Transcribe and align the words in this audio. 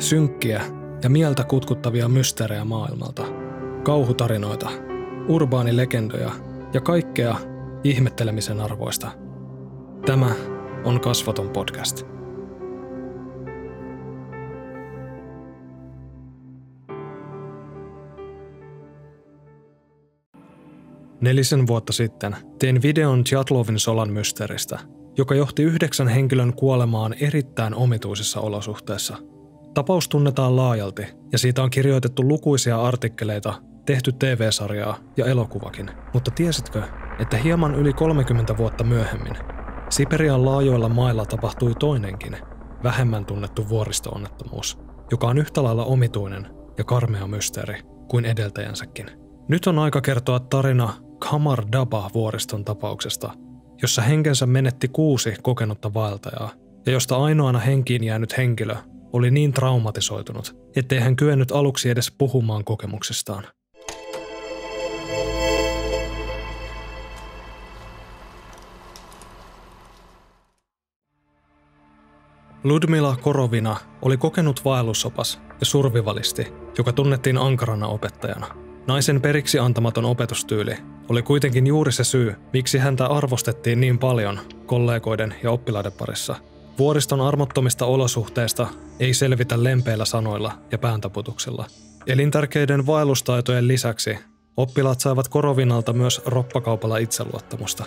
Synkkiä 0.00 0.62
ja 1.02 1.10
mieltä 1.10 1.44
kutkuttavia 1.44 2.08
mysteerejä 2.08 2.64
maailmalta. 2.64 3.22
Kauhutarinoita, 3.82 4.70
urbaanilegendoja 5.28 6.30
ja 6.72 6.80
kaikkea 6.80 7.36
ihmettelemisen 7.84 8.60
arvoista. 8.60 9.10
Tämä 10.06 10.30
on 10.84 11.00
Kasvaton 11.00 11.50
podcast. 11.50 12.06
Nelisen 21.20 21.66
vuotta 21.66 21.92
sitten 21.92 22.36
tein 22.58 22.82
videon 22.82 23.24
Jatlovin 23.32 23.78
solan 23.78 24.12
mysteeristä, 24.12 24.78
joka 25.16 25.34
johti 25.34 25.62
yhdeksän 25.62 26.08
henkilön 26.08 26.54
kuolemaan 26.54 27.14
erittäin 27.20 27.74
omituisissa 27.74 28.40
olosuhteissa– 28.40 29.16
Tapaus 29.74 30.08
tunnetaan 30.08 30.56
laajalti 30.56 31.06
ja 31.32 31.38
siitä 31.38 31.62
on 31.62 31.70
kirjoitettu 31.70 32.28
lukuisia 32.28 32.82
artikkeleita, 32.82 33.54
tehty 33.86 34.12
TV-sarjaa 34.12 34.98
ja 35.16 35.26
elokuvakin. 35.26 35.90
Mutta 36.14 36.30
tiesitkö, 36.30 36.82
että 37.18 37.36
hieman 37.36 37.74
yli 37.74 37.92
30 37.92 38.56
vuotta 38.56 38.84
myöhemmin 38.84 39.36
Siperian 39.90 40.44
laajoilla 40.44 40.88
mailla 40.88 41.26
tapahtui 41.26 41.74
toinenkin, 41.74 42.36
vähemmän 42.82 43.24
tunnettu 43.24 43.68
vuoristoonnettomuus, 43.68 44.78
joka 45.10 45.26
on 45.26 45.38
yhtä 45.38 45.62
lailla 45.62 45.84
omituinen 45.84 46.46
ja 46.78 46.84
karmea 46.84 47.26
mysteeri 47.26 47.80
kuin 48.08 48.24
edeltäjänsäkin. 48.24 49.10
Nyt 49.48 49.66
on 49.66 49.78
aika 49.78 50.00
kertoa 50.00 50.40
tarina 50.40 50.92
Kamar 51.30 51.64
Daba 51.72 52.10
vuoriston 52.14 52.64
tapauksesta, 52.64 53.32
jossa 53.82 54.02
henkensä 54.02 54.46
menetti 54.46 54.88
kuusi 54.88 55.34
kokenutta 55.42 55.94
vaeltajaa, 55.94 56.50
ja 56.86 56.92
josta 56.92 57.16
ainoana 57.16 57.58
henkiin 57.58 58.04
jäänyt 58.04 58.36
henkilö 58.36 58.76
oli 59.12 59.30
niin 59.30 59.52
traumatisoitunut, 59.52 60.56
ettei 60.76 60.98
hän 60.98 61.16
kyennyt 61.16 61.52
aluksi 61.52 61.90
edes 61.90 62.12
puhumaan 62.18 62.64
kokemuksestaan. 62.64 63.44
Ludmila 72.64 73.16
Korovina 73.16 73.76
oli 74.02 74.16
kokenut 74.16 74.64
vaellusopas 74.64 75.40
ja 75.60 75.66
survivalisti, 75.66 76.52
joka 76.78 76.92
tunnettiin 76.92 77.38
ankarana 77.38 77.86
opettajana. 77.86 78.46
Naisen 78.86 79.20
periksi 79.20 79.58
antamaton 79.58 80.04
opetustyyli 80.04 80.76
oli 81.08 81.22
kuitenkin 81.22 81.66
juuri 81.66 81.92
se 81.92 82.04
syy, 82.04 82.34
miksi 82.52 82.78
häntä 82.78 83.06
arvostettiin 83.06 83.80
niin 83.80 83.98
paljon 83.98 84.40
kollegoiden 84.66 85.34
ja 85.42 85.50
oppilaiden 85.50 85.92
parissa– 85.92 86.36
Vuoriston 86.80 87.20
armottomista 87.20 87.86
olosuhteista 87.86 88.66
ei 89.00 89.14
selvitä 89.14 89.64
lempeillä 89.64 90.04
sanoilla 90.04 90.52
ja 90.72 90.78
pääntaputuksella. 90.78 91.66
Elintärkeiden 92.06 92.86
vaellustaitojen 92.86 93.68
lisäksi 93.68 94.18
oppilaat 94.56 95.00
saivat 95.00 95.28
Korovinalta 95.28 95.92
myös 95.92 96.22
roppakaupalla 96.26 96.96
itseluottamusta. 96.96 97.84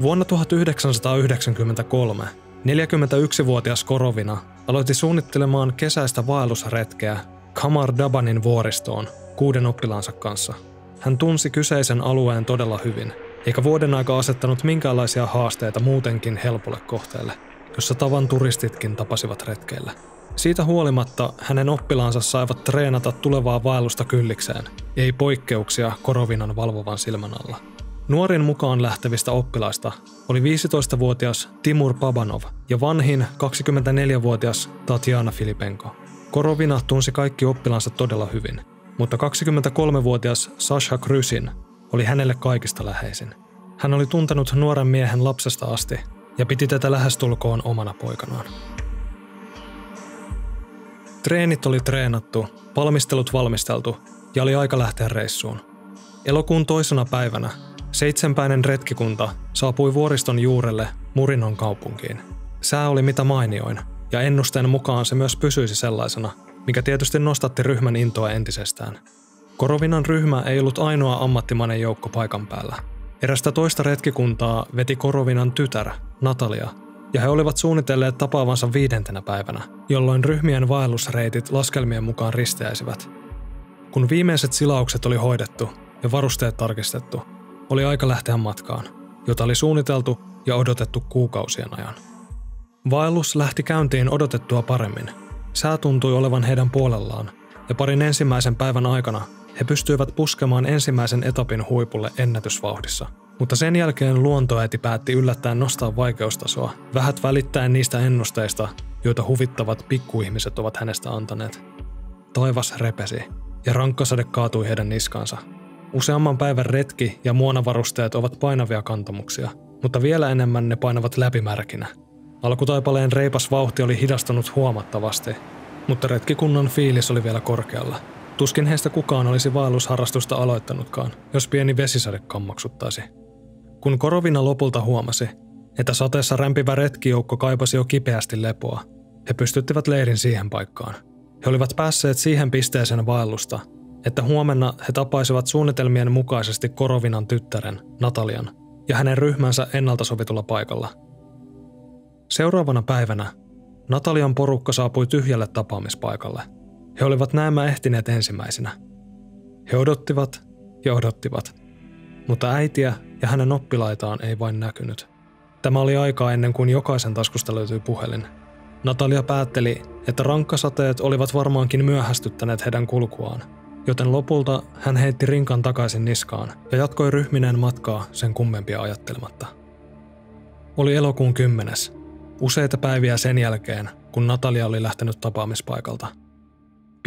Vuonna 0.00 0.24
1993 0.24 2.24
41-vuotias 2.64 3.84
Korovina 3.84 4.38
aloitti 4.66 4.94
suunnittelemaan 4.94 5.74
kesäistä 5.74 6.26
vaellusretkeä 6.26 7.18
Kamar 7.52 7.92
Dabanin 7.98 8.42
vuoristoon 8.42 9.08
kuuden 9.36 9.66
oppilaansa 9.66 10.12
kanssa. 10.12 10.54
Hän 11.00 11.18
tunsi 11.18 11.50
kyseisen 11.50 12.00
alueen 12.00 12.44
todella 12.44 12.80
hyvin, 12.84 13.12
eikä 13.46 13.62
vuoden 13.62 13.94
aika 13.94 14.18
asettanut 14.18 14.64
minkäänlaisia 14.64 15.26
haasteita 15.26 15.80
muutenkin 15.80 16.40
helpolle 16.44 16.78
kohteelle– 16.86 17.32
jossa 17.78 17.94
tavan 17.94 18.28
turistitkin 18.28 18.96
tapasivat 18.96 19.42
retkeillä. 19.48 19.92
Siitä 20.36 20.64
huolimatta 20.64 21.32
hänen 21.38 21.68
oppilaansa 21.68 22.20
saivat 22.20 22.64
treenata 22.64 23.12
tulevaa 23.12 23.64
vaellusta 23.64 24.04
kyllikseen, 24.04 24.64
ei 24.96 25.12
poikkeuksia 25.12 25.92
Korovinan 26.02 26.56
valvovan 26.56 26.98
silmän 26.98 27.30
alla. 27.44 27.56
Nuorin 28.08 28.44
mukaan 28.44 28.82
lähtevistä 28.82 29.32
oppilaista 29.32 29.92
oli 30.28 30.40
15-vuotias 30.40 31.48
Timur 31.62 31.94
Pabanov 31.94 32.42
ja 32.68 32.80
vanhin 32.80 33.26
24-vuotias 33.34 34.70
Tatjana 34.86 35.30
Filipenko. 35.30 35.96
Korovina 36.30 36.80
tunsi 36.86 37.12
kaikki 37.12 37.44
oppilaansa 37.44 37.90
todella 37.90 38.26
hyvin, 38.26 38.60
mutta 38.98 39.16
23-vuotias 39.16 40.50
Sasha 40.58 40.98
Krysin 40.98 41.50
oli 41.92 42.04
hänelle 42.04 42.34
kaikista 42.34 42.86
läheisin. 42.86 43.34
Hän 43.78 43.94
oli 43.94 44.06
tuntenut 44.06 44.52
nuoren 44.52 44.86
miehen 44.86 45.24
lapsesta 45.24 45.66
asti 45.66 46.00
ja 46.38 46.46
piti 46.46 46.66
tätä 46.66 46.90
lähestulkoon 46.90 47.62
omana 47.64 47.94
poikanaan. 47.94 48.44
Treenit 51.22 51.66
oli 51.66 51.80
treenattu, 51.80 52.46
valmistelut 52.76 53.32
valmisteltu 53.32 53.96
ja 54.34 54.42
oli 54.42 54.54
aika 54.54 54.78
lähteä 54.78 55.08
reissuun. 55.08 55.60
Elokuun 56.24 56.66
toisena 56.66 57.04
päivänä 57.10 57.50
seitsempäinen 57.92 58.64
retkikunta 58.64 59.28
saapui 59.52 59.94
vuoriston 59.94 60.38
juurelle 60.38 60.88
Murinon 61.14 61.56
kaupunkiin. 61.56 62.20
Sää 62.60 62.88
oli 62.88 63.02
mitä 63.02 63.24
mainioin, 63.24 63.80
ja 64.12 64.20
ennusteen 64.20 64.68
mukaan 64.68 65.04
se 65.04 65.14
myös 65.14 65.36
pysyisi 65.36 65.74
sellaisena, 65.74 66.32
mikä 66.66 66.82
tietysti 66.82 67.18
nostatti 67.18 67.62
ryhmän 67.62 67.96
intoa 67.96 68.30
entisestään. 68.30 68.98
Korovinan 69.56 70.06
ryhmä 70.06 70.42
ei 70.42 70.60
ollut 70.60 70.78
ainoa 70.78 71.24
ammattimainen 71.24 71.80
joukko 71.80 72.08
paikan 72.08 72.46
päällä– 72.46 72.76
Erästä 73.22 73.52
toista 73.52 73.82
retkikuntaa 73.82 74.66
veti 74.76 74.96
Korovinan 74.96 75.52
tytär, 75.52 75.90
Natalia, 76.20 76.68
ja 77.12 77.20
he 77.20 77.28
olivat 77.28 77.56
suunnitelleet 77.56 78.18
tapaavansa 78.18 78.72
viidentenä 78.72 79.22
päivänä, 79.22 79.60
jolloin 79.88 80.24
ryhmien 80.24 80.68
vaellusreitit 80.68 81.50
laskelmien 81.50 82.04
mukaan 82.04 82.34
risteäisivät. 82.34 83.10
Kun 83.90 84.08
viimeiset 84.08 84.52
silaukset 84.52 85.06
oli 85.06 85.16
hoidettu 85.16 85.70
ja 86.02 86.10
varusteet 86.10 86.56
tarkistettu, 86.56 87.22
oli 87.70 87.84
aika 87.84 88.08
lähteä 88.08 88.36
matkaan, 88.36 88.84
jota 89.26 89.44
oli 89.44 89.54
suunniteltu 89.54 90.18
ja 90.46 90.56
odotettu 90.56 91.04
kuukausien 91.08 91.78
ajan. 91.78 91.94
Vaellus 92.90 93.36
lähti 93.36 93.62
käyntiin 93.62 94.10
odotettua 94.10 94.62
paremmin. 94.62 95.10
Sää 95.52 95.76
tuntui 95.78 96.12
olevan 96.12 96.42
heidän 96.42 96.70
puolellaan, 96.70 97.30
ja 97.68 97.74
parin 97.74 98.02
ensimmäisen 98.02 98.56
päivän 98.56 98.86
aikana 98.86 99.22
he 99.60 99.64
pystyivät 99.64 100.16
puskemaan 100.16 100.66
ensimmäisen 100.66 101.24
etapin 101.24 101.68
huipulle 101.68 102.10
ennätysvauhdissa. 102.18 103.06
Mutta 103.38 103.56
sen 103.56 103.76
jälkeen 103.76 104.22
luontoäiti 104.22 104.78
päätti 104.78 105.12
yllättäen 105.12 105.58
nostaa 105.58 105.96
vaikeustasoa, 105.96 106.72
vähät 106.94 107.22
välittäen 107.22 107.72
niistä 107.72 108.00
ennusteista, 108.00 108.68
joita 109.04 109.24
huvittavat 109.28 109.86
pikkuihmiset 109.88 110.58
ovat 110.58 110.76
hänestä 110.76 111.10
antaneet. 111.10 111.62
Taivas 112.32 112.76
repesi, 112.76 113.22
ja 113.66 113.72
rankkasade 113.72 114.24
kaatui 114.24 114.68
heidän 114.68 114.88
niskansa. 114.88 115.36
Useamman 115.92 116.38
päivän 116.38 116.66
retki 116.66 117.20
ja 117.24 117.32
muonavarusteet 117.32 118.14
ovat 118.14 118.36
painavia 118.40 118.82
kantamuksia, 118.82 119.50
mutta 119.82 120.02
vielä 120.02 120.30
enemmän 120.30 120.68
ne 120.68 120.76
painavat 120.76 121.16
läpimärkinä. 121.16 121.86
Alkutaipaleen 122.42 123.12
reipas 123.12 123.50
vauhti 123.50 123.82
oli 123.82 124.00
hidastunut 124.00 124.56
huomattavasti, 124.56 125.36
mutta 125.88 126.08
retkikunnan 126.08 126.68
fiilis 126.68 127.10
oli 127.10 127.24
vielä 127.24 127.40
korkealla– 127.40 128.00
Tuskin 128.38 128.66
heistä 128.66 128.90
kukaan 128.90 129.26
olisi 129.26 129.54
vaellusharrastusta 129.54 130.36
aloittanutkaan, 130.36 131.12
jos 131.32 131.48
pieni 131.48 131.76
vesisade 131.76 132.18
kammaksuttaisi. 132.18 133.02
Kun 133.80 133.98
Korovina 133.98 134.44
lopulta 134.44 134.80
huomasi, 134.80 135.28
että 135.78 135.94
sateessa 135.94 136.36
rämpivä 136.36 136.74
retkijoukko 136.74 137.36
kaipasi 137.36 137.76
jo 137.76 137.84
kipeästi 137.84 138.42
lepoa, 138.42 138.82
he 139.28 139.34
pystyttivät 139.34 139.88
leirin 139.88 140.16
siihen 140.16 140.50
paikkaan. 140.50 140.94
He 141.44 141.50
olivat 141.50 141.72
päässeet 141.76 142.18
siihen 142.18 142.50
pisteeseen 142.50 143.06
vaellusta, 143.06 143.60
että 144.06 144.22
huomenna 144.22 144.74
he 144.80 144.92
tapaisivat 144.92 145.46
suunnitelmien 145.46 146.12
mukaisesti 146.12 146.68
Korovinan 146.68 147.26
tyttären, 147.26 147.80
Natalian, 148.00 148.50
ja 148.88 148.96
hänen 148.96 149.18
ryhmänsä 149.18 149.66
ennalta 149.72 150.04
sovitulla 150.04 150.42
paikalla. 150.42 150.88
Seuraavana 152.30 152.82
päivänä 152.82 153.26
Natalian 153.88 154.34
porukka 154.34 154.72
saapui 154.72 155.06
tyhjälle 155.06 155.46
tapaamispaikalle– 155.46 156.42
he 157.00 157.04
olivat 157.04 157.32
näemmä 157.32 157.64
ehtineet 157.64 158.08
ensimmäisenä. 158.08 158.70
He 159.72 159.76
odottivat 159.76 160.42
ja 160.84 160.94
odottivat, 160.94 161.54
mutta 162.26 162.50
äitiä 162.50 162.94
ja 163.22 163.28
hänen 163.28 163.52
oppilaitaan 163.52 164.24
ei 164.24 164.38
vain 164.38 164.60
näkynyt. 164.60 165.08
Tämä 165.62 165.80
oli 165.80 165.96
aikaa 165.96 166.32
ennen 166.32 166.52
kuin 166.52 166.68
jokaisen 166.68 167.14
taskusta 167.14 167.54
löytyi 167.54 167.80
puhelin. 167.80 168.26
Natalia 168.84 169.22
päätteli, 169.22 169.82
että 170.06 170.22
rankkasateet 170.22 171.00
olivat 171.00 171.34
varmaankin 171.34 171.84
myöhästyttäneet 171.84 172.64
heidän 172.64 172.86
kulkuaan, 172.86 173.42
joten 173.86 174.12
lopulta 174.12 174.62
hän 174.80 174.96
heitti 174.96 175.26
rinkan 175.26 175.62
takaisin 175.62 176.04
niskaan 176.04 176.52
ja 176.72 176.78
jatkoi 176.78 177.10
ryhminen 177.10 177.58
matkaa 177.58 178.06
sen 178.12 178.34
kummempia 178.34 178.82
ajattelematta. 178.82 179.46
Oli 180.76 180.94
elokuun 180.94 181.34
kymmenes, 181.34 181.92
useita 182.40 182.78
päiviä 182.78 183.16
sen 183.16 183.38
jälkeen, 183.38 183.90
kun 184.12 184.26
Natalia 184.26 184.66
oli 184.66 184.82
lähtenyt 184.82 185.20
tapaamispaikalta– 185.20 186.06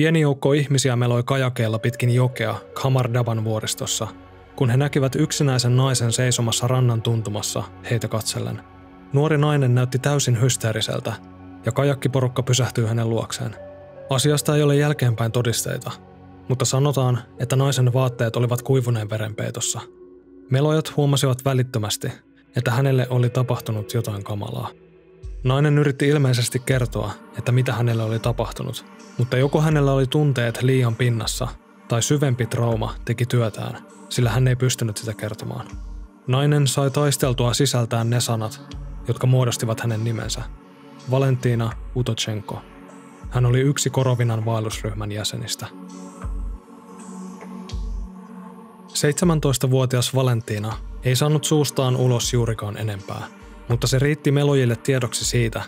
Pieni 0.02 0.22
joukko 0.22 0.54
ihmisiä 0.54 0.96
meloi 0.96 1.24
kajakeella 1.24 1.80
pitkin 1.80 2.16
jokea 2.16 2.56
Kamardaban 2.74 3.44
vuoristossa, 3.44 4.08
kun 4.56 4.70
he 4.70 4.78
näkivät 4.78 5.16
yksinäisen 5.16 5.78
naisen 5.78 6.12
seisomassa 6.12 6.68
rannan 6.68 7.02
tuntumassa 7.02 7.64
heitä 7.90 8.08
katsellen. 8.08 8.62
Nuori 9.14 9.38
nainen 9.38 9.76
näytti 9.76 10.00
täysin 10.00 10.42
hysteeriseltä, 10.42 11.14
ja 11.66 11.72
kajakkiporukka 11.72 12.44
pysähtyi 12.44 12.88
hänen 12.88 13.10
luokseen. 13.10 13.56
Asiasta 14.10 14.56
ei 14.56 14.64
ole 14.64 14.76
jälkeenpäin 14.76 15.32
todisteita, 15.32 15.92
mutta 16.48 16.66
sanotaan, 16.66 17.20
että 17.40 17.56
naisen 17.56 17.94
vaatteet 17.94 18.36
olivat 18.36 18.62
kuivuneen 18.62 19.10
verenpeitossa. 19.10 19.82
Melojat 20.50 20.98
huomasivat 20.98 21.46
välittömästi, 21.46 22.12
että 22.56 22.72
hänelle 22.72 23.08
oli 23.10 23.30
tapahtunut 23.30 23.94
jotain 23.94 24.24
kamalaa. 24.24 24.70
Nainen 25.44 25.78
yritti 25.78 26.08
ilmeisesti 26.08 26.60
kertoa, 26.60 27.12
että 27.38 27.52
mitä 27.52 27.74
hänelle 27.74 28.04
oli 28.04 28.20
tapahtunut, 28.20 28.86
mutta 29.18 29.38
joko 29.38 29.62
hänellä 29.62 29.92
oli 29.92 30.08
tunteet 30.08 30.62
liian 30.62 30.96
pinnassa 30.96 31.48
tai 31.88 32.02
syvempi 32.02 32.46
trauma 32.46 32.96
teki 33.06 33.26
työtään, 33.26 33.78
sillä 34.10 34.30
hän 34.30 34.48
ei 34.48 34.56
pystynyt 34.56 34.98
sitä 34.98 35.14
kertomaan. 35.14 35.68
Nainen 36.28 36.68
sai 36.68 36.92
taisteltua 36.92 37.54
sisältään 37.54 38.10
ne 38.10 38.20
sanat, 38.20 38.62
jotka 39.08 39.28
muodostivat 39.28 39.80
hänen 39.80 40.04
nimensä. 40.04 40.42
Valentina 41.12 41.72
Utochenko. 41.96 42.62
Hän 43.30 43.46
oli 43.46 43.60
yksi 43.60 43.90
Korovinan 43.90 44.46
vaellusryhmän 44.46 45.12
jäsenistä. 45.12 45.68
17-vuotias 48.88 50.16
Valentina 50.16 50.78
ei 51.04 51.16
saanut 51.16 51.44
suustaan 51.44 51.96
ulos 51.96 52.34
juurikaan 52.34 52.78
enempää, 52.78 53.28
mutta 53.68 53.88
se 53.88 54.00
riitti 54.00 54.32
melojille 54.32 54.76
tiedoksi 54.76 55.26
siitä, 55.26 55.64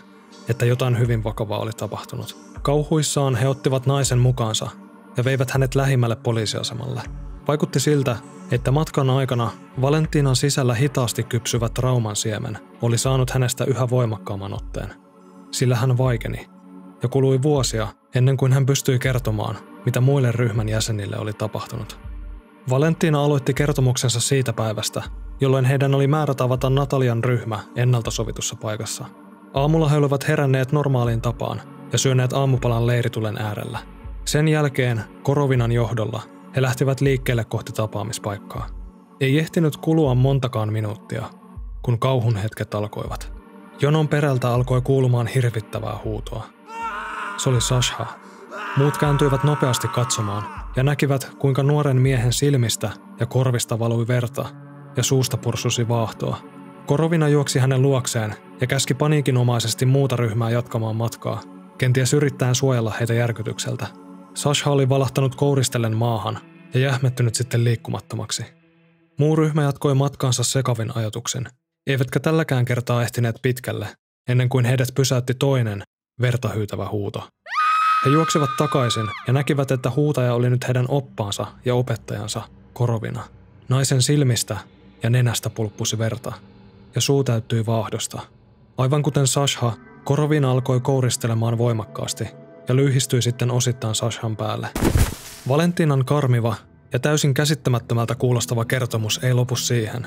että 0.48 0.66
jotain 0.66 0.98
hyvin 0.98 1.24
vakavaa 1.24 1.58
oli 1.58 1.72
tapahtunut. 1.72 2.53
Kauhuissaan 2.64 3.34
he 3.34 3.48
ottivat 3.48 3.86
naisen 3.86 4.18
mukaansa 4.18 4.68
ja 5.16 5.24
veivät 5.24 5.50
hänet 5.50 5.74
lähimmälle 5.74 6.16
poliisiasemalle. 6.16 7.02
Vaikutti 7.48 7.80
siltä, 7.80 8.16
että 8.50 8.70
matkan 8.70 9.10
aikana 9.10 9.50
Valentinan 9.80 10.36
sisällä 10.36 10.74
hitaasti 10.74 11.22
kypsyvä 11.22 11.68
trauman 11.68 12.16
siemen 12.16 12.58
oli 12.82 12.98
saanut 12.98 13.30
hänestä 13.30 13.64
yhä 13.64 13.90
voimakkaamman 13.90 14.54
otteen. 14.54 14.94
Sillä 15.50 15.76
hän 15.76 15.98
vaikeni, 15.98 16.46
ja 17.02 17.08
kului 17.08 17.42
vuosia 17.42 17.88
ennen 18.14 18.36
kuin 18.36 18.52
hän 18.52 18.66
pystyi 18.66 18.98
kertomaan, 18.98 19.56
mitä 19.86 20.00
muille 20.00 20.32
ryhmän 20.32 20.68
jäsenille 20.68 21.18
oli 21.18 21.32
tapahtunut. 21.32 21.98
Valentina 22.70 23.24
aloitti 23.24 23.54
kertomuksensa 23.54 24.20
siitä 24.20 24.52
päivästä, 24.52 25.02
jolloin 25.40 25.64
heidän 25.64 25.94
oli 25.94 26.06
määrä 26.06 26.34
tavata 26.34 26.70
Natalian 26.70 27.24
ryhmä 27.24 27.58
ennalta 27.76 28.10
sovitussa 28.10 28.56
paikassa. 28.56 29.04
Aamulla 29.54 29.88
he 29.88 29.96
olivat 29.96 30.28
heränneet 30.28 30.72
normaaliin 30.72 31.20
tapaan 31.20 31.73
ja 31.94 31.98
syöneet 31.98 32.32
aamupalan 32.32 32.86
leiritulen 32.86 33.38
äärellä. 33.38 33.78
Sen 34.24 34.48
jälkeen 34.48 35.04
Korovinan 35.22 35.72
johdolla 35.72 36.22
he 36.56 36.62
lähtivät 36.62 37.00
liikkeelle 37.00 37.44
kohti 37.44 37.72
tapaamispaikkaa. 37.72 38.66
Ei 39.20 39.38
ehtinyt 39.38 39.76
kulua 39.76 40.14
montakaan 40.14 40.72
minuuttia, 40.72 41.22
kun 41.82 41.98
kauhun 41.98 42.36
hetket 42.36 42.74
alkoivat. 42.74 43.32
Jonon 43.80 44.08
perältä 44.08 44.48
alkoi 44.50 44.80
kuulumaan 44.80 45.26
hirvittävää 45.26 45.96
huutoa. 46.04 46.46
Se 47.36 47.48
oli 47.48 47.60
Sasha. 47.60 48.06
Muut 48.76 48.98
kääntyivät 48.98 49.44
nopeasti 49.44 49.88
katsomaan 49.88 50.44
ja 50.76 50.82
näkivät, 50.82 51.30
kuinka 51.38 51.62
nuoren 51.62 52.00
miehen 52.00 52.32
silmistä 52.32 52.90
ja 53.20 53.26
korvista 53.26 53.78
valui 53.78 54.08
verta 54.08 54.44
ja 54.96 55.02
suusta 55.02 55.36
pursusi 55.36 55.88
vaahtoa. 55.88 56.36
Korovina 56.86 57.28
juoksi 57.28 57.58
hänen 57.58 57.82
luokseen 57.82 58.34
ja 58.60 58.66
käski 58.66 58.94
paniikinomaisesti 58.94 59.86
muuta 59.86 60.16
ryhmää 60.16 60.50
jatkamaan 60.50 60.96
matkaa, 60.96 61.53
kenties 61.78 62.12
yrittäen 62.12 62.54
suojella 62.54 62.94
heitä 63.00 63.14
järkytykseltä– 63.14 63.86
Sasha 64.34 64.70
oli 64.70 64.88
valahtanut 64.88 65.34
kouristellen 65.34 65.96
maahan 65.96 66.38
ja 66.74 66.80
jähmettynyt 66.80 67.34
sitten 67.34 67.64
liikkumattomaksi. 67.64 68.44
Muu 69.18 69.36
ryhmä 69.36 69.62
jatkoi 69.62 69.94
matkaansa 69.94 70.44
sekavin 70.44 70.96
ajatuksen, 70.96 71.46
eivätkä 71.86 72.20
tälläkään 72.20 72.64
kertaa 72.64 73.02
ehtineet 73.02 73.36
pitkälle, 73.42 73.88
ennen 74.28 74.48
kuin 74.48 74.64
heidät 74.64 74.88
pysäytti 74.94 75.34
toinen, 75.34 75.82
verta 76.20 76.48
hyytävä 76.48 76.88
huuto. 76.88 77.28
He 78.04 78.10
juoksivat 78.10 78.50
takaisin 78.58 79.06
ja 79.26 79.32
näkivät, 79.32 79.70
että 79.70 79.90
huutaja 79.90 80.34
oli 80.34 80.50
nyt 80.50 80.66
heidän 80.66 80.86
oppaansa 80.88 81.46
ja 81.64 81.74
opettajansa 81.74 82.42
korovina. 82.72 83.24
Naisen 83.68 84.02
silmistä 84.02 84.56
ja 85.02 85.10
nenästä 85.10 85.50
pulppusi 85.50 85.98
verta, 85.98 86.32
ja 86.94 87.00
suu 87.00 87.24
täyttyi 87.24 87.66
vaahdosta. 87.66 88.22
Aivan 88.78 89.02
kuten 89.02 89.26
Sasha, 89.26 89.72
Korovina 90.04 90.50
alkoi 90.50 90.80
kouristelemaan 90.80 91.58
voimakkaasti 91.58 92.28
ja 92.68 92.76
lyhistyi 92.76 93.22
sitten 93.22 93.50
osittain 93.50 93.94
Sashan 93.94 94.36
päälle. 94.36 94.68
Valentinan 95.48 96.04
karmiva 96.04 96.54
ja 96.92 96.98
täysin 96.98 97.34
käsittämättömältä 97.34 98.14
kuulostava 98.14 98.64
kertomus 98.64 99.20
ei 99.22 99.34
lopu 99.34 99.56
siihen, 99.56 100.06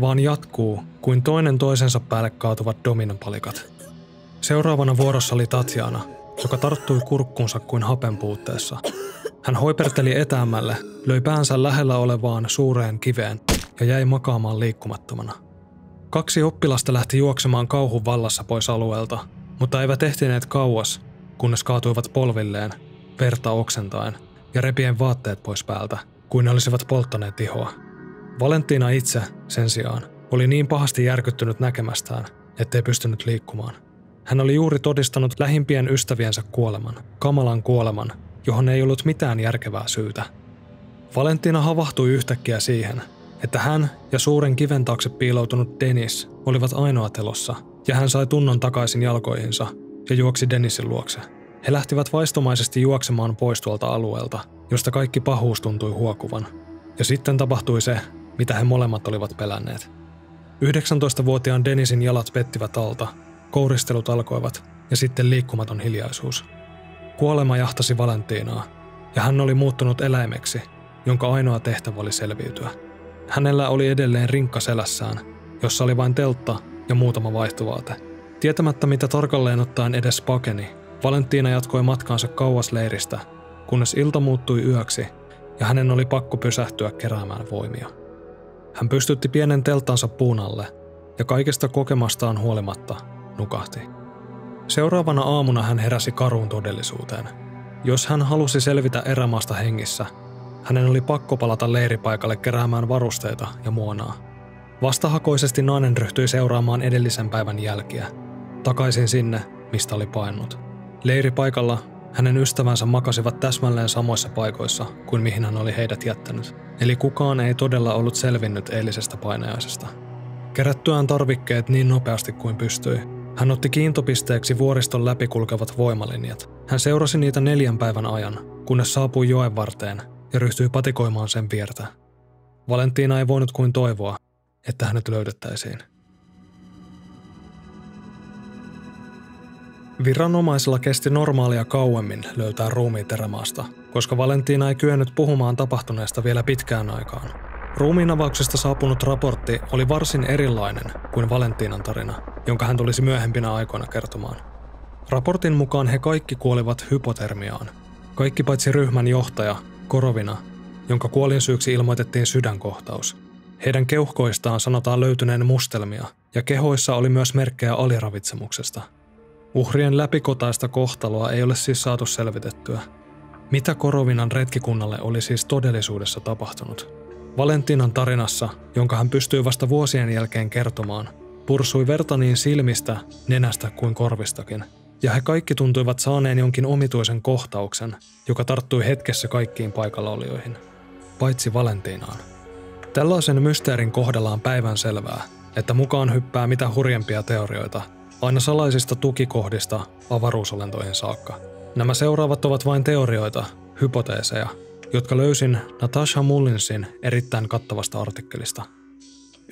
vaan 0.00 0.18
jatkuu 0.18 0.82
kuin 1.00 1.22
toinen 1.22 1.58
toisensa 1.58 2.00
päälle 2.00 2.30
kaatuvat 2.30 2.76
dominopalikat. 2.84 3.66
Seuraavana 4.40 4.96
vuorossa 4.96 5.34
oli 5.34 5.46
Tatjana, 5.46 6.00
joka 6.42 6.56
tarttui 6.56 7.00
kurkkuunsa 7.00 7.60
kuin 7.60 7.82
hapen 7.82 8.16
puutteessa. 8.16 8.76
Hän 9.42 9.56
hoiperteli 9.56 10.20
etäämälle, 10.20 10.76
löi 11.06 11.20
päänsä 11.20 11.62
lähellä 11.62 11.96
olevaan 11.96 12.44
suureen 12.48 13.00
kiveen 13.00 13.40
ja 13.80 13.86
jäi 13.86 14.04
makaamaan 14.04 14.60
liikkumattomana. 14.60 15.45
Kaksi 16.10 16.42
oppilasta 16.42 16.92
lähti 16.92 17.18
juoksemaan 17.18 17.68
kauhun 17.68 18.04
vallassa 18.04 18.44
pois 18.44 18.70
alueelta, 18.70 19.18
mutta 19.60 19.82
eivät 19.82 20.02
ehtineet 20.02 20.46
kauas, 20.46 21.00
kunnes 21.38 21.64
kaatuivat 21.64 22.10
polvilleen, 22.12 22.70
verta 23.20 23.50
oksentaen 23.50 24.16
ja 24.54 24.60
repien 24.60 24.98
vaatteet 24.98 25.42
pois 25.42 25.64
päältä, 25.64 25.98
kuin 26.28 26.44
ne 26.44 26.50
olisivat 26.50 26.84
polttaneet 26.88 27.40
ihoa. 27.40 27.72
Valentina 28.40 28.90
itse, 28.90 29.22
sen 29.48 29.70
sijaan, 29.70 30.02
oli 30.30 30.46
niin 30.46 30.66
pahasti 30.66 31.04
järkyttynyt 31.04 31.60
näkemästään, 31.60 32.24
ettei 32.58 32.82
pystynyt 32.82 33.26
liikkumaan. 33.26 33.74
Hän 34.24 34.40
oli 34.40 34.54
juuri 34.54 34.78
todistanut 34.78 35.34
lähimpien 35.40 35.88
ystäviensä 35.88 36.42
kuoleman, 36.52 36.94
kamalan 37.18 37.62
kuoleman, 37.62 38.12
johon 38.46 38.68
ei 38.68 38.82
ollut 38.82 39.04
mitään 39.04 39.40
järkevää 39.40 39.84
syytä. 39.86 40.22
Valentina 41.16 41.60
havahtui 41.60 42.10
yhtäkkiä 42.10 42.60
siihen, 42.60 43.02
että 43.44 43.58
hän 43.58 43.90
ja 44.12 44.18
suuren 44.18 44.56
kiven 44.56 44.84
taakse 44.84 45.08
piiloutunut 45.08 45.80
Dennis 45.80 46.30
olivat 46.46 46.72
ainoa 46.74 47.10
telossa, 47.10 47.54
ja 47.88 47.94
hän 47.94 48.10
sai 48.10 48.26
tunnon 48.26 48.60
takaisin 48.60 49.02
jalkoihinsa 49.02 49.66
ja 50.10 50.16
juoksi 50.16 50.50
Dennisin 50.50 50.88
luokse. 50.88 51.20
He 51.66 51.72
lähtivät 51.72 52.12
vaistomaisesti 52.12 52.80
juoksemaan 52.80 53.36
pois 53.36 53.60
tuolta 53.60 53.86
alueelta, 53.86 54.40
josta 54.70 54.90
kaikki 54.90 55.20
pahuus 55.20 55.60
tuntui 55.60 55.90
huokuvan. 55.90 56.46
Ja 56.98 57.04
sitten 57.04 57.36
tapahtui 57.36 57.80
se, 57.80 58.00
mitä 58.38 58.54
he 58.54 58.64
molemmat 58.64 59.08
olivat 59.08 59.36
pelänneet. 59.36 59.90
19-vuotiaan 60.64 61.64
Denisin 61.64 62.02
jalat 62.02 62.30
pettivät 62.32 62.76
alta, 62.76 63.06
kouristelut 63.50 64.08
alkoivat 64.08 64.64
ja 64.90 64.96
sitten 64.96 65.30
liikkumaton 65.30 65.80
hiljaisuus. 65.80 66.44
Kuolema 67.16 67.56
jahtasi 67.56 67.98
Valentinaa 67.98 68.64
ja 69.16 69.22
hän 69.22 69.40
oli 69.40 69.54
muuttunut 69.54 70.00
eläimeksi, 70.00 70.62
jonka 71.06 71.32
ainoa 71.32 71.60
tehtävä 71.60 72.00
oli 72.00 72.12
selviytyä. 72.12 72.85
Hänellä 73.28 73.68
oli 73.68 73.88
edelleen 73.88 74.28
rinkka 74.28 74.60
selässään, 74.60 75.20
jossa 75.62 75.84
oli 75.84 75.96
vain 75.96 76.14
teltta 76.14 76.56
ja 76.88 76.94
muutama 76.94 77.32
vaihtovaate– 77.32 77.96
Tietämättä 78.40 78.86
mitä 78.86 79.08
tarkalleen 79.08 79.60
ottaen 79.60 79.94
edes 79.94 80.20
pakeni, 80.20 80.76
Valentina 81.04 81.50
jatkoi 81.50 81.82
matkaansa 81.82 82.28
kauas 82.28 82.72
leiristä, 82.72 83.18
kunnes 83.66 83.94
ilta 83.94 84.20
muuttui 84.20 84.62
yöksi 84.62 85.06
ja 85.60 85.66
hänen 85.66 85.90
oli 85.90 86.04
pakko 86.04 86.36
pysähtyä 86.36 86.90
keräämään 86.90 87.50
voimia. 87.50 87.88
Hän 88.74 88.88
pystytti 88.88 89.28
pienen 89.28 89.62
teltansa 89.62 90.08
puun 90.08 90.40
alle 90.40 90.66
ja 91.18 91.24
kaikesta 91.24 91.68
kokemastaan 91.68 92.40
huolimatta 92.40 92.96
nukahti. 93.38 93.80
Seuraavana 94.68 95.22
aamuna 95.22 95.62
hän 95.62 95.78
heräsi 95.78 96.12
karuun 96.12 96.48
todellisuuteen. 96.48 97.28
Jos 97.84 98.06
hän 98.06 98.22
halusi 98.22 98.60
selvitä 98.60 99.00
erämaasta 99.00 99.54
hengissä, 99.54 100.06
hänen 100.66 100.86
oli 100.86 101.00
pakko 101.00 101.36
palata 101.36 101.72
leiripaikalle 101.72 102.36
keräämään 102.36 102.88
varusteita 102.88 103.48
ja 103.64 103.70
muonaa. 103.70 104.14
Vastahakoisesti 104.82 105.62
nainen 105.62 105.96
ryhtyi 105.96 106.28
seuraamaan 106.28 106.82
edellisen 106.82 107.30
päivän 107.30 107.58
jälkiä– 107.58 108.06
takaisin 108.66 109.08
sinne, 109.08 109.42
mistä 109.72 109.94
oli 109.94 110.06
painut. 110.06 110.58
Leiripaikalla 111.04 111.78
hänen 112.12 112.36
ystävänsä 112.36 112.86
makasivat 112.86 113.40
täsmälleen 113.40 113.88
samoissa 113.88 114.28
paikoissa 114.28 114.86
kuin 115.06 115.22
mihin 115.22 115.44
hän 115.44 115.56
oli 115.56 115.76
heidät 115.76 116.04
jättänyt. 116.04 116.56
Eli 116.80 116.96
kukaan 116.96 117.40
ei 117.40 117.54
todella 117.54 117.94
ollut 117.94 118.14
selvinnyt 118.14 118.68
eilisestä 118.68 119.16
painajaisesta. 119.16 119.86
Kerättyään 120.54 121.06
tarvikkeet 121.06 121.68
niin 121.68 121.88
nopeasti 121.88 122.32
kuin 122.32 122.56
pystyi, 122.56 123.00
hän 123.36 123.50
otti 123.50 123.70
kiintopisteeksi 123.70 124.58
vuoriston 124.58 125.04
läpikulkevat 125.04 125.78
voimalinjat. 125.78 126.50
Hän 126.68 126.80
seurasi 126.80 127.18
niitä 127.18 127.40
neljän 127.40 127.78
päivän 127.78 128.06
ajan, 128.06 128.38
kunnes 128.64 128.94
saapui 128.94 129.28
joen 129.28 129.56
varteen 129.56 130.15
ja 130.32 130.38
ryhtyi 130.38 130.68
patikoimaan 130.68 131.28
sen 131.28 131.50
viertä. 131.50 131.86
Valentina 132.68 133.18
ei 133.18 133.26
voinut 133.26 133.52
kuin 133.52 133.72
toivoa, 133.72 134.16
että 134.68 134.86
hänet 134.86 135.08
löydettäisiin. 135.08 135.78
Viranomaisilla 140.04 140.78
kesti 140.78 141.10
normaalia 141.10 141.64
kauemmin 141.64 142.24
löytää 142.36 142.68
ruumiit 142.68 143.12
erämaasta, 143.12 143.64
koska 143.92 144.16
Valentina 144.16 144.68
ei 144.68 144.74
kyennyt 144.74 145.12
puhumaan 145.14 145.56
tapahtuneesta 145.56 146.24
vielä 146.24 146.42
pitkään 146.42 146.90
aikaan. 146.90 147.30
Ruumiin 147.76 148.10
avauksesta 148.10 148.56
saapunut 148.56 149.02
raportti 149.02 149.60
oli 149.72 149.88
varsin 149.88 150.24
erilainen 150.24 150.84
kuin 151.14 151.28
Valentinan 151.28 151.82
tarina, 151.82 152.22
jonka 152.46 152.66
hän 152.66 152.76
tulisi 152.76 153.02
myöhempinä 153.02 153.54
aikoina 153.54 153.86
kertomaan. 153.86 154.36
Raportin 155.10 155.52
mukaan 155.52 155.88
he 155.88 155.98
kaikki 155.98 156.34
kuolivat 156.34 156.86
hypotermiaan. 156.90 157.66
Kaikki 158.14 158.42
paitsi 158.42 158.72
ryhmän 158.72 159.06
johtaja, 159.06 159.56
Korovina, 159.88 160.36
jonka 160.88 161.08
kuolinsyyksi 161.08 161.72
ilmoitettiin 161.72 162.26
sydänkohtaus. 162.26 163.16
Heidän 163.64 163.86
keuhkoistaan 163.86 164.60
sanotaan 164.60 165.00
löytyneen 165.00 165.46
mustelmia, 165.46 166.04
ja 166.34 166.42
kehoissa 166.42 166.94
oli 166.94 167.08
myös 167.08 167.34
merkkejä 167.34 167.74
aliravitsemuksesta. 167.74 168.80
Uhrien 169.54 169.96
läpikotaista 169.96 170.68
kohtaloa 170.68 171.30
ei 171.30 171.42
ole 171.42 171.56
siis 171.56 171.82
saatu 171.82 172.06
selvitettyä. 172.06 172.80
Mitä 173.50 173.74
Korovinan 173.74 174.32
retkikunnalle 174.32 174.98
oli 175.00 175.20
siis 175.20 175.44
todellisuudessa 175.44 176.20
tapahtunut? 176.20 176.88
Valentinan 177.36 177.92
tarinassa, 177.92 178.48
jonka 178.74 178.96
hän 178.96 179.10
pystyi 179.10 179.44
vasta 179.44 179.68
vuosien 179.68 180.12
jälkeen 180.12 180.50
kertomaan, 180.50 181.08
pursui 181.46 181.86
verta 181.86 182.16
niin 182.16 182.36
silmistä, 182.36 182.96
nenästä 183.28 183.70
kuin 183.70 183.94
korvistakin, 183.94 184.64
ja 185.02 185.12
he 185.12 185.20
kaikki 185.20 185.54
tuntuivat 185.54 185.98
saaneen 185.98 186.38
jonkin 186.38 186.66
omituisen 186.66 187.22
kohtauksen, 187.22 187.96
joka 188.28 188.44
tarttui 188.44 188.86
hetkessä 188.86 189.28
kaikkiin 189.28 189.72
paikallaolijoihin, 189.72 190.56
paitsi 191.18 191.52
Valentinaan. 191.52 192.16
Tällaisen 192.92 193.42
mysteerin 193.42 193.92
kohdalla 193.92 194.30
on 194.30 194.40
päivän 194.40 194.76
selvää, 194.76 195.22
että 195.56 195.74
mukaan 195.74 196.14
hyppää 196.14 196.46
mitä 196.46 196.70
hurjempia 196.74 197.22
teorioita, 197.22 197.82
aina 198.22 198.40
salaisista 198.40 198.94
tukikohdista 198.94 199.80
avaruusolentoihin 200.10 200.94
saakka. 200.94 201.40
Nämä 201.76 201.94
seuraavat 201.94 202.44
ovat 202.44 202.66
vain 202.66 202.84
teorioita, 202.84 203.44
hypoteeseja, 203.80 204.48
jotka 204.92 205.16
löysin 205.16 205.58
Natasha 205.82 206.22
Mullinsin 206.22 206.86
erittäin 207.02 207.48
kattavasta 207.48 208.00
artikkelista. 208.00 208.62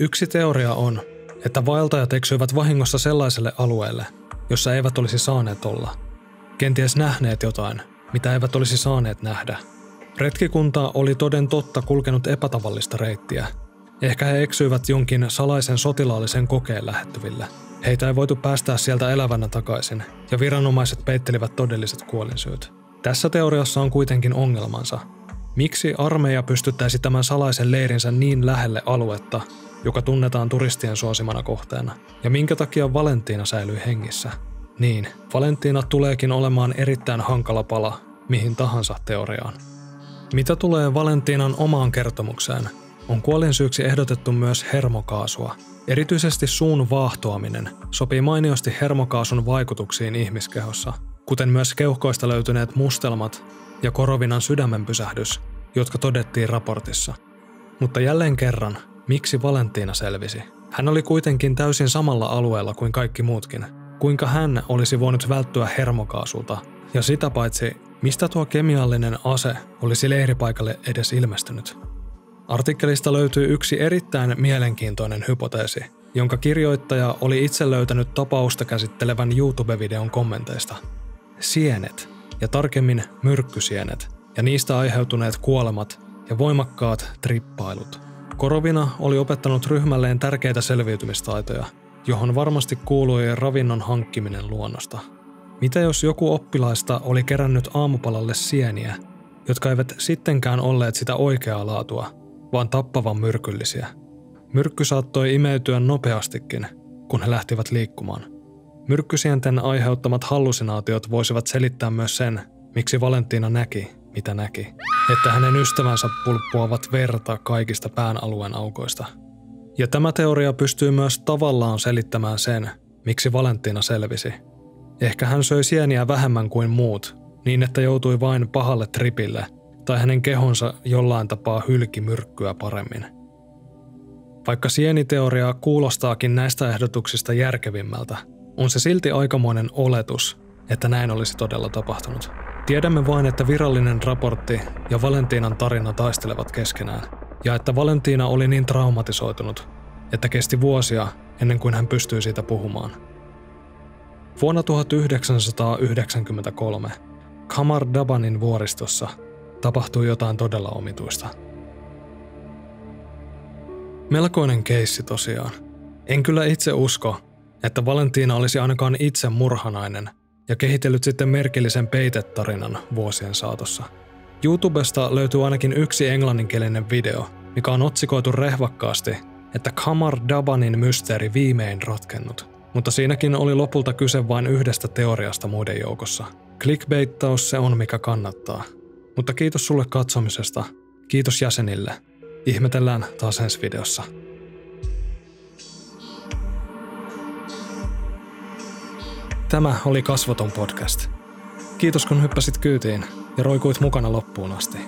Yksi 0.00 0.26
teoria 0.26 0.74
on, 0.74 1.00
että 1.46 1.66
vaeltajat 1.66 2.12
eksyivät 2.12 2.54
vahingossa 2.54 2.98
sellaiselle 2.98 3.52
alueelle, 3.58 4.06
jossa 4.50 4.74
eivät 4.74 4.98
olisi 4.98 5.18
saaneet 5.18 5.64
olla. 5.64 5.96
Kenties 6.58 6.96
nähneet 6.96 7.42
jotain, 7.42 7.82
mitä 8.12 8.32
eivät 8.32 8.56
olisi 8.56 8.76
saaneet 8.76 9.22
nähdä. 9.22 9.58
Retkikunta 10.18 10.90
oli 10.94 11.14
toden 11.14 11.48
totta 11.48 11.82
kulkenut 11.82 12.26
epätavallista 12.26 12.96
reittiä. 12.96 13.46
Ehkä 14.02 14.24
he 14.24 14.42
eksyivät 14.42 14.88
jonkin 14.88 15.26
salaisen 15.28 15.78
sotilaallisen 15.78 16.48
kokeen 16.48 16.86
lähettyville. 16.86 17.46
Heitä 17.86 18.06
ei 18.06 18.14
voitu 18.14 18.36
päästää 18.36 18.76
sieltä 18.76 19.10
elävänä 19.10 19.48
takaisin, 19.48 20.02
ja 20.30 20.38
viranomaiset 20.38 21.04
peittelivät 21.04 21.56
todelliset 21.56 22.02
kuolinsyyt. 22.02 22.72
Tässä 23.02 23.30
teoriassa 23.30 23.80
on 23.80 23.90
kuitenkin 23.90 24.34
ongelmansa. 24.34 24.98
Miksi 25.56 25.94
armeija 25.98 26.42
pystyttäisi 26.42 26.98
tämän 26.98 27.24
salaisen 27.24 27.70
leirinsä 27.70 28.10
niin 28.10 28.46
lähelle 28.46 28.82
aluetta, 28.86 29.40
joka 29.84 30.02
tunnetaan 30.02 30.48
turistien 30.48 30.96
suosimana 30.96 31.42
kohteena. 31.42 31.94
Ja 32.24 32.30
minkä 32.30 32.56
takia 32.56 32.92
Valentina 32.92 33.44
säilyi 33.44 33.80
hengissä? 33.86 34.30
Niin, 34.78 35.08
Valentina 35.34 35.82
tuleekin 35.82 36.32
olemaan 36.32 36.74
erittäin 36.76 37.20
hankala 37.20 37.62
pala 37.62 38.00
mihin 38.28 38.56
tahansa 38.56 38.96
teoriaan. 39.04 39.54
Mitä 40.32 40.56
tulee 40.56 40.94
Valentinan 40.94 41.54
omaan 41.58 41.92
kertomukseen, 41.92 42.68
on 43.08 43.22
kuolinsyyksi 43.22 43.84
ehdotettu 43.84 44.32
myös 44.32 44.66
hermokaasua. 44.72 45.56
Erityisesti 45.88 46.46
suun 46.46 46.90
vaahtoaminen 46.90 47.70
sopii 47.90 48.20
mainiosti 48.20 48.76
hermokaasun 48.80 49.46
vaikutuksiin 49.46 50.14
ihmiskehossa, 50.14 50.92
kuten 51.26 51.48
myös 51.48 51.74
keuhkoista 51.74 52.28
löytyneet 52.28 52.76
mustelmat 52.76 53.44
ja 53.82 53.90
korovinan 53.90 54.40
sydämenpysähdys, 54.40 55.40
jotka 55.74 55.98
todettiin 55.98 56.48
raportissa. 56.48 57.14
Mutta 57.80 58.00
jälleen 58.00 58.36
kerran 58.36 58.78
Miksi 59.08 59.42
Valentina 59.42 59.94
selvisi? 59.94 60.42
Hän 60.70 60.88
oli 60.88 61.02
kuitenkin 61.02 61.54
täysin 61.54 61.88
samalla 61.88 62.26
alueella 62.26 62.74
kuin 62.74 62.92
kaikki 62.92 63.22
muutkin. 63.22 63.66
Kuinka 63.98 64.26
hän 64.26 64.62
olisi 64.68 65.00
voinut 65.00 65.28
välttyä 65.28 65.68
hermokaasulta? 65.78 66.58
Ja 66.94 67.02
sitä 67.02 67.30
paitsi, 67.30 67.76
mistä 68.02 68.28
tuo 68.28 68.46
kemiallinen 68.46 69.18
ase 69.24 69.56
olisi 69.82 70.10
leiripaikalle 70.10 70.78
edes 70.86 71.12
ilmestynyt? 71.12 71.78
Artikkelista 72.48 73.12
löytyy 73.12 73.52
yksi 73.52 73.80
erittäin 73.80 74.34
mielenkiintoinen 74.38 75.24
hypoteesi, 75.28 75.84
jonka 76.14 76.36
kirjoittaja 76.36 77.16
oli 77.20 77.44
itse 77.44 77.70
löytänyt 77.70 78.14
tapausta 78.14 78.64
käsittelevän 78.64 79.38
YouTube-videon 79.38 80.10
kommenteista. 80.10 80.74
Sienet, 81.40 82.08
ja 82.40 82.48
tarkemmin 82.48 83.02
myrkkysienet, 83.22 84.08
ja 84.36 84.42
niistä 84.42 84.78
aiheutuneet 84.78 85.36
kuolemat 85.36 86.00
ja 86.30 86.38
voimakkaat 86.38 87.12
trippailut– 87.20 88.00
Korovina 88.36 88.88
oli 88.98 89.18
opettanut 89.18 89.66
ryhmälleen 89.66 90.18
tärkeitä 90.18 90.60
selviytymistaitoja, 90.60 91.64
johon 92.06 92.34
varmasti 92.34 92.78
kuului 92.84 93.34
ravinnon 93.34 93.80
hankkiminen 93.80 94.50
luonnosta. 94.50 94.98
Mitä 95.60 95.80
jos 95.80 96.02
joku 96.02 96.34
oppilaista 96.34 97.00
oli 97.04 97.22
kerännyt 97.22 97.68
aamupalalle 97.74 98.34
sieniä, 98.34 98.94
jotka 99.48 99.70
eivät 99.70 99.94
sittenkään 99.98 100.60
olleet 100.60 100.94
sitä 100.94 101.16
oikeaa 101.16 101.66
laatua, 101.66 102.10
vaan 102.52 102.68
tappavan 102.68 103.20
myrkyllisiä? 103.20 103.86
Myrkky 104.52 104.84
saattoi 104.84 105.34
imeytyä 105.34 105.80
nopeastikin, 105.80 106.66
kun 107.08 107.22
he 107.22 107.30
lähtivät 107.30 107.70
liikkumaan. 107.70 108.24
Myrkkysienten 108.88 109.58
aiheuttamat 109.58 110.24
hallusinaatiot 110.24 111.10
voisivat 111.10 111.46
selittää 111.46 111.90
myös 111.90 112.16
sen, 112.16 112.40
miksi 112.74 113.00
Valentina 113.00 113.50
näki, 113.50 113.90
mitä 114.14 114.34
näki. 114.34 114.74
Että 115.12 115.32
hänen 115.32 115.56
ystävänsä 115.56 116.08
pulppuavat 116.24 116.88
verta 116.92 117.38
kaikista 117.38 117.88
pään 117.88 118.24
alueen 118.24 118.56
aukoista. 118.56 119.04
Ja 119.78 119.88
tämä 119.88 120.12
teoria 120.12 120.52
pystyy 120.52 120.90
myös 120.90 121.18
tavallaan 121.18 121.78
selittämään 121.78 122.38
sen, 122.38 122.70
miksi 123.06 123.32
Valentina 123.32 123.82
selvisi. 123.82 124.32
Ehkä 125.00 125.26
hän 125.26 125.44
söi 125.44 125.64
sieniä 125.64 126.08
vähemmän 126.08 126.50
kuin 126.50 126.70
muut, 126.70 127.16
niin 127.44 127.62
että 127.62 127.80
joutui 127.80 128.20
vain 128.20 128.48
pahalle 128.48 128.86
tripille, 128.86 129.46
tai 129.84 129.98
hänen 129.98 130.22
kehonsa 130.22 130.74
jollain 130.84 131.28
tapaa 131.28 131.62
hylki 131.68 132.00
myrkkyä 132.00 132.54
paremmin. 132.54 133.06
Vaikka 134.46 134.68
sieniteoria 134.68 135.54
kuulostaakin 135.54 136.34
näistä 136.34 136.70
ehdotuksista 136.70 137.32
järkevimmältä, 137.32 138.16
on 138.56 138.70
se 138.70 138.78
silti 138.78 139.10
aikamoinen 139.10 139.68
oletus, 139.72 140.38
että 140.70 140.88
näin 140.88 141.10
olisi 141.10 141.36
todella 141.36 141.68
tapahtunut. 141.68 142.30
Tiedämme 142.66 143.06
vain, 143.06 143.26
että 143.26 143.46
virallinen 143.46 144.02
raportti 144.02 144.60
ja 144.90 145.02
Valentiinan 145.02 145.56
tarina 145.56 145.92
taistelevat 145.92 146.52
keskenään, 146.52 147.02
ja 147.44 147.54
että 147.54 147.74
Valentina 147.74 148.26
oli 148.26 148.48
niin 148.48 148.66
traumatisoitunut, 148.66 149.68
että 150.12 150.28
kesti 150.28 150.60
vuosia 150.60 151.08
ennen 151.40 151.58
kuin 151.58 151.74
hän 151.74 151.86
pystyi 151.86 152.22
siitä 152.22 152.42
puhumaan. 152.42 152.90
Vuonna 154.42 154.62
1993 154.62 156.90
Kamar 157.46 157.86
Dabanin 157.94 158.40
vuoristossa 158.40 159.08
tapahtui 159.60 160.06
jotain 160.06 160.36
todella 160.36 160.68
omituista. 160.68 161.28
Melkoinen 164.10 164.64
keissi 164.64 165.02
tosiaan. 165.02 165.50
En 166.06 166.22
kyllä 166.22 166.44
itse 166.44 166.72
usko, 166.72 167.20
että 167.62 167.84
Valentina 167.84 168.36
olisi 168.36 168.58
ainakaan 168.58 168.96
itse 168.98 169.28
murhanainen– 169.28 170.10
ja 170.48 170.56
kehitellyt 170.56 171.04
sitten 171.04 171.28
merkillisen 171.28 171.86
peitetarinan 171.86 172.78
vuosien 172.94 173.34
saatossa. 173.34 173.82
YouTubesta 174.44 175.14
löytyy 175.14 175.44
ainakin 175.44 175.72
yksi 175.72 176.08
englanninkielinen 176.08 176.90
video, 176.90 177.30
mikä 177.56 177.70
on 177.70 177.82
otsikoitu 177.82 178.32
rehvakkaasti, 178.32 179.16
että 179.54 179.72
Kamar 179.84 180.18
Dabanin 180.28 180.78
mysteeri 180.78 181.32
viimein 181.34 181.82
ratkennut. 181.82 182.48
Mutta 182.74 182.90
siinäkin 182.90 183.34
oli 183.34 183.54
lopulta 183.54 183.92
kyse 183.92 184.28
vain 184.28 184.46
yhdestä 184.46 184.88
teoriasta 184.88 185.48
muiden 185.48 185.80
joukossa. 185.80 186.24
Clickbaittaus 186.60 187.50
se 187.50 187.58
on 187.58 187.76
mikä 187.76 187.98
kannattaa. 187.98 188.64
Mutta 189.16 189.34
kiitos 189.34 189.66
sulle 189.66 189.84
katsomisesta. 189.90 190.64
Kiitos 191.08 191.42
jäsenille. 191.42 191.92
Ihmetellään 192.46 193.04
taas 193.18 193.40
ensi 193.40 193.62
videossa. 193.62 194.02
Tämä 199.54 199.74
oli 199.84 200.02
Kasvoton 200.02 200.52
podcast. 200.52 201.10
Kiitos 201.78 202.06
kun 202.06 202.22
hyppäsit 202.22 202.58
kyytiin 202.58 203.04
ja 203.36 203.44
roikuit 203.44 203.80
mukana 203.80 204.12
loppuun 204.12 204.52
asti. 204.52 204.78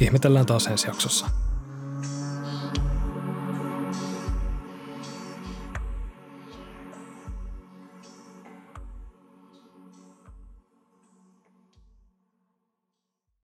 Ihmetellään 0.00 0.46
taas 0.46 0.66
ensi 0.66 0.86
jaksossa. 0.86 1.26